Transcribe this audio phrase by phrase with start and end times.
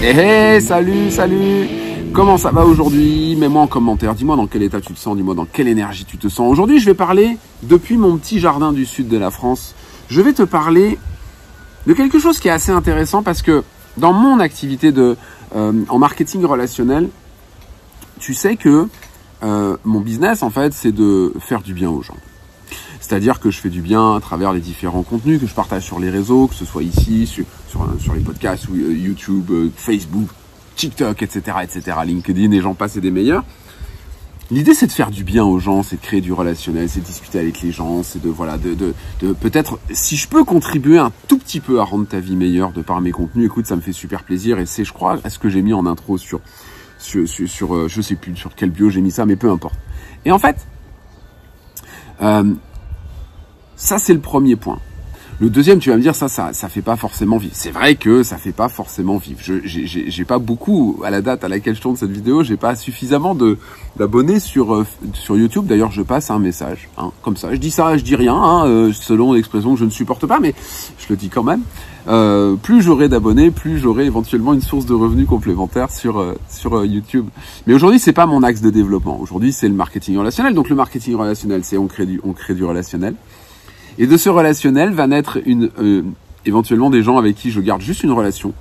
[0.00, 1.66] Hey, hey, salut, salut
[2.12, 3.34] Comment ça va aujourd'hui?
[3.34, 6.18] Mets-moi en commentaire, dis-moi dans quel état tu te sens, dis-moi dans quelle énergie tu
[6.18, 6.48] te sens.
[6.48, 9.74] Aujourd'hui, je vais parler depuis mon petit jardin du sud de la France.
[10.08, 10.98] Je vais te parler
[11.88, 13.64] de quelque chose qui est assez intéressant parce que
[13.96, 15.16] dans mon activité de,
[15.56, 17.08] euh, en marketing relationnel,
[18.20, 18.86] tu sais que
[19.42, 22.16] euh, mon business, en fait, c'est de faire du bien aux gens.
[23.00, 26.00] C'est-à-dire que je fais du bien à travers les différents contenus que je partage sur
[26.00, 30.28] les réseaux, que ce soit ici, sur, sur, les podcasts, euh, YouTube, euh, Facebook,
[30.76, 33.44] TikTok, etc., etc., LinkedIn, et j'en passe et des meilleurs.
[34.50, 37.04] L'idée, c'est de faire du bien aux gens, c'est de créer du relationnel, c'est de
[37.04, 40.96] discuter avec les gens, c'est de voilà, de, de, de peut-être, si je peux contribuer
[40.96, 43.76] un tout petit peu à rendre ta vie meilleure de par mes contenus, écoute, ça
[43.76, 46.16] me fait super plaisir et c'est, je crois, à ce que j'ai mis en intro
[46.16, 46.40] sur,
[46.98, 49.50] sur, sur, sur euh, je sais plus sur quel bio j'ai mis ça, mais peu
[49.50, 49.78] importe.
[50.24, 50.56] Et en fait,
[52.22, 52.54] euh,
[53.78, 54.80] ça, c'est le premier point.
[55.40, 57.54] Le deuxième, tu vas me dire, ça, ça, ça fait pas forcément vivre.
[57.54, 59.38] C'est vrai que ça fait pas forcément vivre.
[59.40, 62.74] Je, j'ai pas beaucoup, à la date à laquelle je tourne cette vidéo, j'ai pas
[62.74, 63.56] suffisamment de,
[63.96, 65.66] d'abonnés sur, euh, sur YouTube.
[65.66, 67.52] D'ailleurs, je passe un message, hein, comme ça.
[67.52, 70.40] Je dis ça, je dis rien, hein, euh, selon l'expression que je ne supporte pas,
[70.40, 70.54] mais
[70.98, 71.62] je le dis quand même.
[72.08, 76.84] Euh, plus j'aurai d'abonnés, plus j'aurai éventuellement une source de revenus complémentaire sur euh, sur
[76.84, 77.26] YouTube.
[77.68, 79.20] Mais aujourd'hui, c'est pas mon axe de développement.
[79.20, 80.54] Aujourd'hui, c'est le marketing relationnel.
[80.54, 83.14] Donc le marketing relationnel, c'est on crée du on crée du relationnel.
[83.98, 86.02] Et de ce relationnel va naître une, euh,
[86.46, 88.54] éventuellement des gens avec qui je garde juste une relation,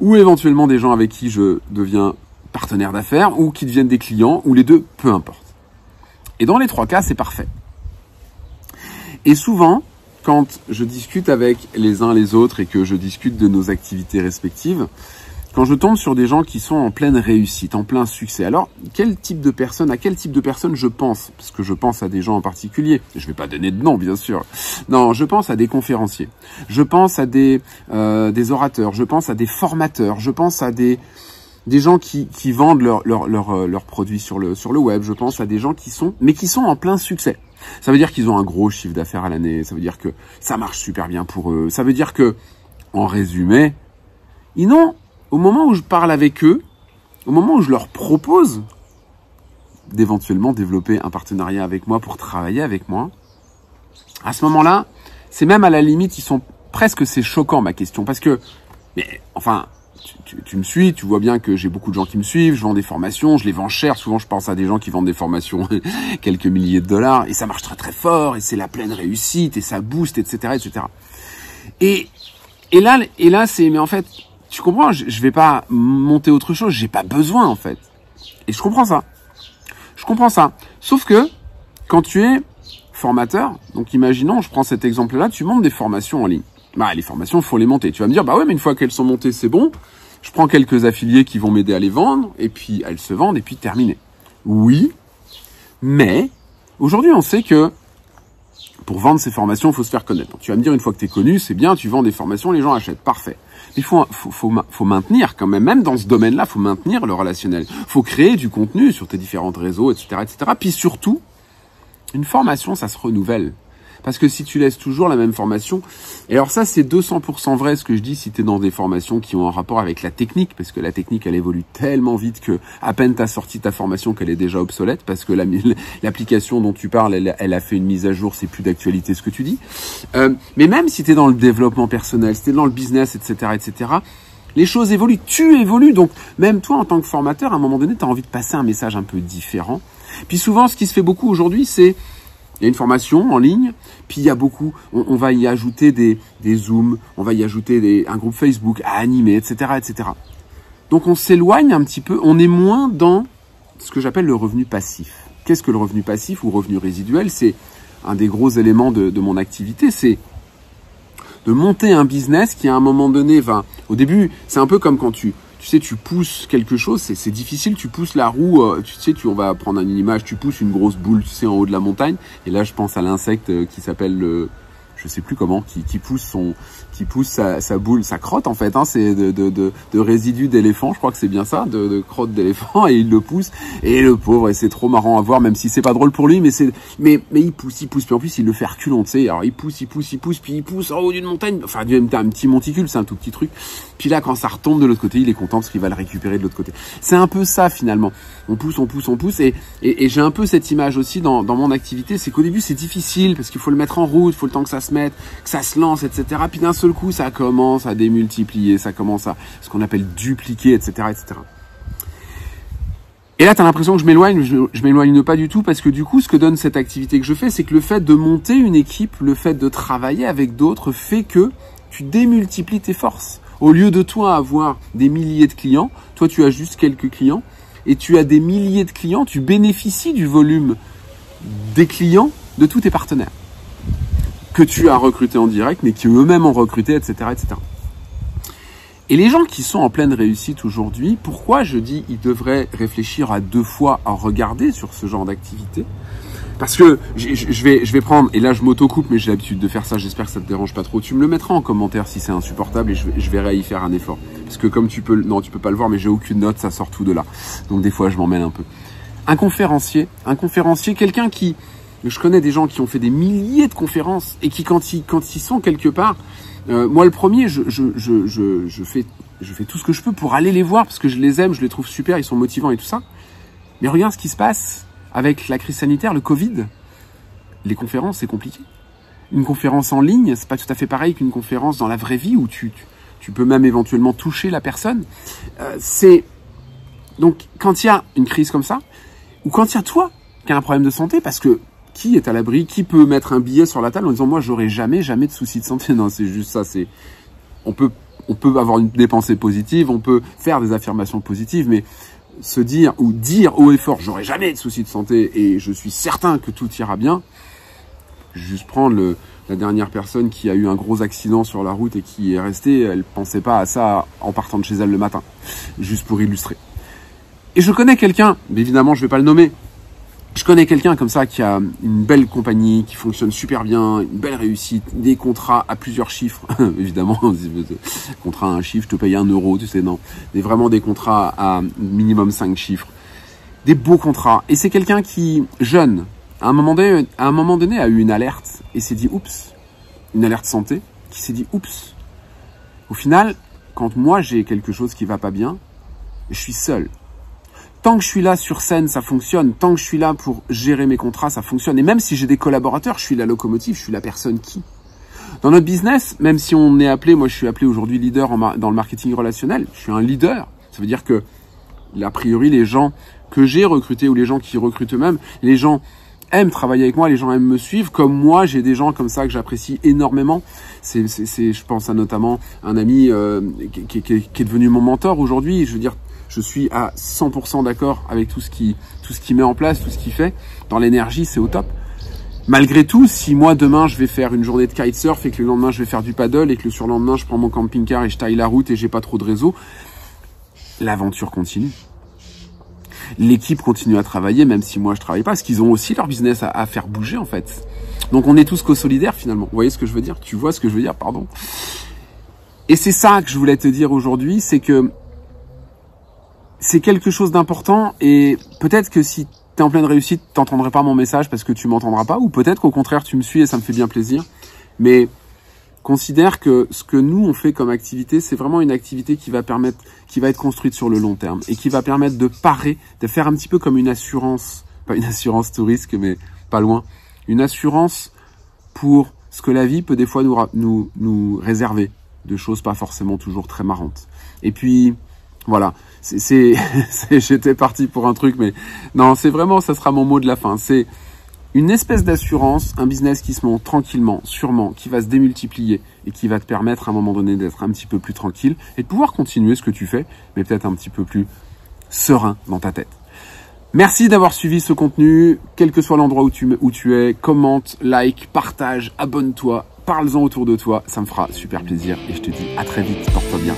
[0.00, 2.14] ou éventuellement des gens avec qui je deviens
[2.52, 5.54] partenaire d'affaires, ou qui deviennent des clients, ou les deux, peu importe.
[6.38, 7.48] Et dans les trois cas, c'est parfait.
[9.24, 9.82] Et souvent,
[10.22, 14.20] quand je discute avec les uns les autres et que je discute de nos activités
[14.20, 14.86] respectives,
[15.54, 18.68] quand je tombe sur des gens qui sont en pleine réussite, en plein succès, alors
[18.92, 21.30] quel type de personne, à quel type de personne je pense?
[21.36, 23.00] Parce que je pense à des gens en particulier.
[23.14, 24.44] Je vais pas donner de nom, bien sûr.
[24.88, 26.28] Non, je pense à des conférenciers.
[26.68, 27.60] Je pense à des
[27.92, 28.92] euh, des orateurs.
[28.92, 30.18] Je pense à des formateurs.
[30.18, 30.98] Je pense à des
[31.68, 34.80] des gens qui, qui vendent leurs leur, leur, euh, leurs produits sur le, sur le
[34.80, 35.02] web.
[35.02, 37.36] Je pense à des gens qui sont, mais qui sont en plein succès.
[37.80, 39.62] Ça veut dire qu'ils ont un gros chiffre d'affaires à l'année.
[39.62, 40.08] Ça veut dire que
[40.40, 41.70] ça marche super bien pour eux.
[41.70, 42.34] Ça veut dire que,
[42.92, 43.72] en résumé,
[44.56, 44.94] ils n'ont
[45.34, 46.62] au moment où je parle avec eux,
[47.26, 48.62] au moment où je leur propose
[49.92, 53.10] d'éventuellement développer un partenariat avec moi pour travailler avec moi,
[54.24, 54.86] à ce moment-là,
[55.30, 56.40] c'est même à la limite, ils sont
[56.70, 58.38] presque, c'est choquant ma question, parce que,
[58.96, 59.66] mais enfin,
[60.24, 62.62] tu, me suis, tu vois bien que j'ai beaucoup de gens qui me suivent, je
[62.62, 65.06] vends des formations, je les vends cher, souvent je pense à des gens qui vendent
[65.06, 65.68] des formations
[66.22, 69.56] quelques milliers de dollars, et ça marche très très fort, et c'est la pleine réussite,
[69.56, 70.86] et ça booste, etc., etc.
[71.80, 72.06] Et,
[72.70, 74.06] et là, et là, c'est, mais en fait,
[74.54, 77.76] tu comprends je, je vais pas monter autre chose, j'ai pas besoin en fait.
[78.46, 79.02] Et je comprends ça.
[79.96, 80.52] Je comprends ça.
[80.80, 81.28] Sauf que
[81.88, 82.40] quand tu es
[82.92, 86.42] formateur, donc imaginons, je prends cet exemple-là, tu montes des formations en ligne.
[86.76, 87.90] Bah les formations, faut les monter.
[87.90, 89.72] Tu vas me dire bah ouais, mais une fois qu'elles sont montées, c'est bon.
[90.22, 93.36] Je prends quelques affiliés qui vont m'aider à les vendre et puis elles se vendent
[93.36, 93.98] et puis terminé.
[94.46, 94.92] Oui,
[95.82, 96.30] mais
[96.78, 97.72] aujourd'hui, on sait que
[98.86, 100.36] pour vendre ces formations, il faut se faire connaître.
[100.38, 102.12] tu vas me dire, une fois que tu es connu, c'est bien, tu vends des
[102.12, 102.98] formations, les gens achètent.
[102.98, 103.36] Parfait.
[103.68, 107.06] Mais il faut, faut, faut, faut, maintenir quand même, même dans ce domaine-là, faut maintenir
[107.06, 107.66] le relationnel.
[107.88, 110.50] faut créer du contenu sur tes différents réseaux, etc., etc.
[110.58, 111.20] Puis surtout,
[112.14, 113.54] une formation, ça se renouvelle.
[114.04, 115.82] Parce que si tu laisses toujours la même formation,
[116.28, 118.70] et alors ça c'est 200% vrai ce que je dis si tu es dans des
[118.70, 122.16] formations qui ont un rapport avec la technique, parce que la technique elle évolue tellement
[122.16, 125.32] vite que à peine t'as sorti ta formation qu'elle est déjà obsolète, parce que
[126.02, 129.22] l'application dont tu parles, elle, a fait une mise à jour, c'est plus d'actualité ce
[129.22, 129.58] que tu dis.
[130.14, 132.70] Euh, mais même si tu es dans le développement personnel, si tu es dans le
[132.70, 133.90] business, etc., etc.,
[134.56, 137.78] les choses évoluent, tu évolues, donc même toi en tant que formateur, à un moment
[137.78, 139.80] donné, tu as envie de passer un message un peu différent.
[140.28, 141.96] Puis souvent, ce qui se fait beaucoup aujourd'hui, c'est
[142.64, 143.72] il y a une formation en ligne,
[144.08, 147.44] puis il y a beaucoup, on, va y ajouter des, des zooms, on va y
[147.44, 150.08] ajouter des, un groupe Facebook à animer, etc., etc.
[150.88, 153.26] Donc on s'éloigne un petit peu, on est moins dans
[153.78, 155.28] ce que j'appelle le revenu passif.
[155.44, 157.28] Qu'est-ce que le revenu passif ou revenu résiduel?
[157.28, 157.54] C'est
[158.02, 160.16] un des gros éléments de, de mon activité, c'est
[161.44, 163.66] de monter un business qui à un moment donné va...
[163.90, 165.34] Au début, c'est un peu comme quand tu,
[165.64, 169.14] tu sais, tu pousses quelque chose, c'est difficile, tu pousses la roue, euh, tu sais,
[169.14, 171.64] tu, on va prendre une image, tu pousses une grosse boule, tu sais, en haut
[171.64, 174.50] de la montagne, et là, je pense à l'insecte euh, qui s'appelle le,
[175.04, 176.54] je sais plus comment, qui, pousse son,
[176.92, 180.98] qui pousse sa, sa, boule, sa crotte en fait, hein, c'est de, résidus d'éléphant, je
[180.98, 183.50] crois que c'est bien ça, de, de crotte d'éléphant, et il le pousse,
[183.82, 186.26] et le pauvre, et c'est trop marrant à voir, même si c'est pas drôle pour
[186.26, 188.64] lui, mais c'est, mais, mais il pousse, il pousse, puis en plus il le fait
[188.64, 191.12] reculant, tu sais, alors il pousse, il pousse, il pousse, puis il pousse en haut
[191.12, 193.50] d'une montagne, enfin un petit monticule, c'est un tout petit truc,
[193.98, 195.94] puis là quand ça retombe de l'autre côté, il est content parce qu'il va le
[195.94, 196.72] récupérer de l'autre côté.
[197.02, 198.10] C'est un peu ça finalement,
[198.48, 201.56] on pousse, on pousse, on pousse, et, j'ai un peu cette image aussi dans, dans
[201.56, 204.46] mon activité, c'est qu'au début c'est difficile, parce qu'il faut le mettre en route, faut
[204.46, 206.42] le temps que ça se que ça se lance, etc.
[206.50, 210.74] Puis d'un seul coup, ça commence à démultiplier, ça commence à ce qu'on appelle dupliquer,
[210.74, 211.40] etc., etc.
[213.40, 215.80] Et là, tu as l'impression que je m'éloigne, je, je m'éloigne pas du tout parce
[215.80, 218.04] que du coup, ce que donne cette activité que je fais, c'est que le fait
[218.04, 221.50] de monter une équipe, le fait de travailler avec d'autres fait que
[221.90, 223.40] tu démultiplies tes forces.
[223.60, 227.42] Au lieu de toi avoir des milliers de clients, toi tu as juste quelques clients
[227.86, 230.76] et tu as des milliers de clients, tu bénéficies du volume
[231.74, 233.30] des clients de tous tes partenaires
[234.54, 237.56] que tu as recrutés en direct, mais qui eux-mêmes ont recruté, etc., etc.
[239.10, 243.32] Et les gens qui sont en pleine réussite aujourd'hui, pourquoi je dis ils devraient réfléchir
[243.32, 245.84] à deux fois à regarder sur ce genre d'activité?
[246.58, 249.68] Parce que je vais, je vais prendre, et là je m'auto-coupe, mais j'ai l'habitude de
[249.68, 251.00] faire ça, j'espère que ça te dérange pas trop.
[251.00, 253.92] Tu me le mettras en commentaire si c'est insupportable et je, verrai y faire un
[253.92, 254.18] effort.
[254.44, 256.58] Parce que comme tu peux, non tu peux pas le voir, mais j'ai aucune note,
[256.58, 257.24] ça sort tout de là.
[257.68, 258.62] Donc des fois je m'en mêle un peu.
[259.26, 261.56] Un conférencier, un conférencier, quelqu'un qui,
[262.10, 265.02] je connais des gens qui ont fait des milliers de conférences et qui quand ils,
[265.02, 266.16] quand ils sont quelque part,
[266.68, 269.04] euh, moi, le premier, je, je, je, je, fais,
[269.40, 271.40] je fais tout ce que je peux pour aller les voir parce que je les
[271.40, 273.02] aime, je les trouve super, ils sont motivants et tout ça.
[273.80, 276.66] Mais regarde ce qui se passe avec la crise sanitaire, le Covid.
[277.64, 278.60] Les conférences, c'est compliqué.
[279.32, 282.16] Une conférence en ligne, c'est pas tout à fait pareil qu'une conférence dans la vraie
[282.16, 282.72] vie où tu,
[283.20, 285.04] tu, peux même éventuellement toucher la personne.
[285.60, 286.24] Euh, c'est
[287.18, 288.80] donc quand il y a une crise comme ça,
[289.44, 290.10] ou quand il y a toi
[290.46, 291.60] qui as un problème de santé, parce que
[291.94, 294.40] qui est à l'abri Qui peut mettre un billet sur la table en disant moi
[294.40, 296.64] j'aurai jamais jamais de soucis de santé Non, c'est juste ça.
[296.64, 296.86] C'est
[297.64, 297.90] on peut
[298.28, 301.84] on peut avoir une, des pensées positives, on peut faire des affirmations positives, mais
[302.40, 305.72] se dire ou dire haut et fort j'aurai jamais de soucis de santé et je
[305.72, 307.22] suis certain que tout ira bien.
[308.34, 309.14] Juste prendre
[309.48, 312.40] la dernière personne qui a eu un gros accident sur la route et qui est
[312.40, 315.22] restée, elle pensait pas à ça en partant de chez elle le matin,
[315.78, 316.56] juste pour illustrer.
[317.54, 319.52] Et je connais quelqu'un, mais évidemment je vais pas le nommer,
[320.34, 324.18] je connais quelqu'un comme ça qui a une belle compagnie, qui fonctionne super bien, une
[324.18, 326.46] belle réussite, des contrats à plusieurs chiffres,
[326.78, 327.20] évidemment,
[328.22, 329.98] contrat à un chiffre, te paye un euro, tu sais, non,
[330.34, 332.88] mais vraiment des contrats à minimum cinq chiffres,
[333.64, 334.42] des beaux contrats.
[334.48, 336.04] Et c'est quelqu'un qui, jeune,
[336.40, 339.08] à un moment donné, à un moment donné, a eu une alerte et s'est dit,
[339.10, 339.54] oups,
[340.16, 341.94] une alerte santé, qui s'est dit, oups.
[342.90, 343.36] Au final,
[343.74, 345.58] quand moi j'ai quelque chose qui va pas bien,
[346.30, 346.88] je suis seul
[347.84, 349.52] tant que je suis là sur scène, ça fonctionne.
[349.52, 351.78] Tant que je suis là pour gérer mes contrats, ça fonctionne.
[351.78, 354.62] Et même si j'ai des collaborateurs, je suis la locomotive, je suis la personne qui.
[355.42, 358.70] Dans notre business, même si on est appelé, moi je suis appelé aujourd'hui leader dans
[358.70, 360.48] le marketing relationnel, je suis un leader.
[360.72, 361.22] Ça veut dire que,
[362.02, 362.92] a priori, les gens
[363.30, 365.82] que j'ai recrutés ou les gens qui recrutent eux-mêmes, les gens
[366.32, 367.92] aiment travailler avec moi, les gens aiment me suivre.
[367.92, 370.42] Comme moi, j'ai des gens comme ça que j'apprécie énormément.
[370.80, 373.42] C'est, je pense à notamment un ami euh,
[373.88, 375.66] qui, qui, qui, est devenu mon mentor aujourd'hui.
[375.66, 375.96] Je veux dire,
[376.28, 379.82] je suis à 100% d'accord avec tout ce qui tout ce qui met en place,
[379.82, 380.34] tout ce qu'il fait.
[380.70, 381.66] Dans l'énergie, c'est au top.
[382.46, 385.48] Malgré tout, si moi demain je vais faire une journée de kitesurf et que le
[385.48, 388.10] lendemain je vais faire du paddle et que le surlendemain je prends mon camping-car et
[388.10, 389.54] je taille la route et j'ai pas trop de réseau,
[390.80, 391.70] l'aventure continue.
[393.18, 396.06] L'équipe continue à travailler même si moi je travaille pas, parce qu'ils ont aussi leur
[396.06, 397.66] business à, à faire bouger en fait.
[398.12, 399.46] Donc on est tous co-solidaires finalement.
[399.46, 400.20] Vous voyez ce que je veux dire?
[400.20, 400.94] Tu vois ce que je veux dire?
[400.94, 401.26] Pardon.
[402.68, 404.90] Et c'est ça que je voulais te dire aujourd'hui, c'est que
[406.60, 410.82] c'est quelque chose d'important et peut-être que si tu es en pleine réussite, t'entendrais pas
[410.82, 413.46] mon message parce que tu m'entendras pas ou peut-être qu'au contraire tu me suis et
[413.46, 414.24] ça me fait bien plaisir.
[414.78, 415.08] Mais
[415.82, 419.42] considère que ce que nous on fait comme activité, c'est vraiment une activité qui va
[419.42, 422.78] permettre qui va être construite sur le long terme et qui va permettre de parer,
[423.00, 426.16] de faire un petit peu comme une assurance, pas une assurance tout risque mais
[426.50, 426.84] pas loin,
[427.28, 428.12] une assurance
[428.72, 431.90] pour ce que la vie peut des fois nous nous nous réserver
[432.24, 434.08] de choses pas forcément toujours très marrantes.
[434.42, 434.94] Et puis
[435.46, 436.54] voilà, c'est,
[437.10, 438.52] j'étais parti pour un truc, mais
[438.94, 440.56] non, c'est vraiment, ça sera mon mot de la fin.
[440.56, 440.86] C'est
[441.54, 446.10] une espèce d'assurance, un business qui se monte tranquillement, sûrement, qui va se démultiplier et
[446.10, 448.82] qui va te permettre à un moment donné d'être un petit peu plus tranquille et
[448.82, 450.04] de pouvoir continuer ce que tu fais,
[450.36, 451.26] mais peut-être un petit peu plus
[451.90, 452.88] serein dans ta tête.
[453.72, 457.76] Merci d'avoir suivi ce contenu, quel que soit l'endroit où tu, où tu es, commente,
[457.80, 462.30] like, partage, abonne-toi, parle-en autour de toi, ça me fera super plaisir et je te
[462.30, 463.54] dis à très vite, porte-toi bien.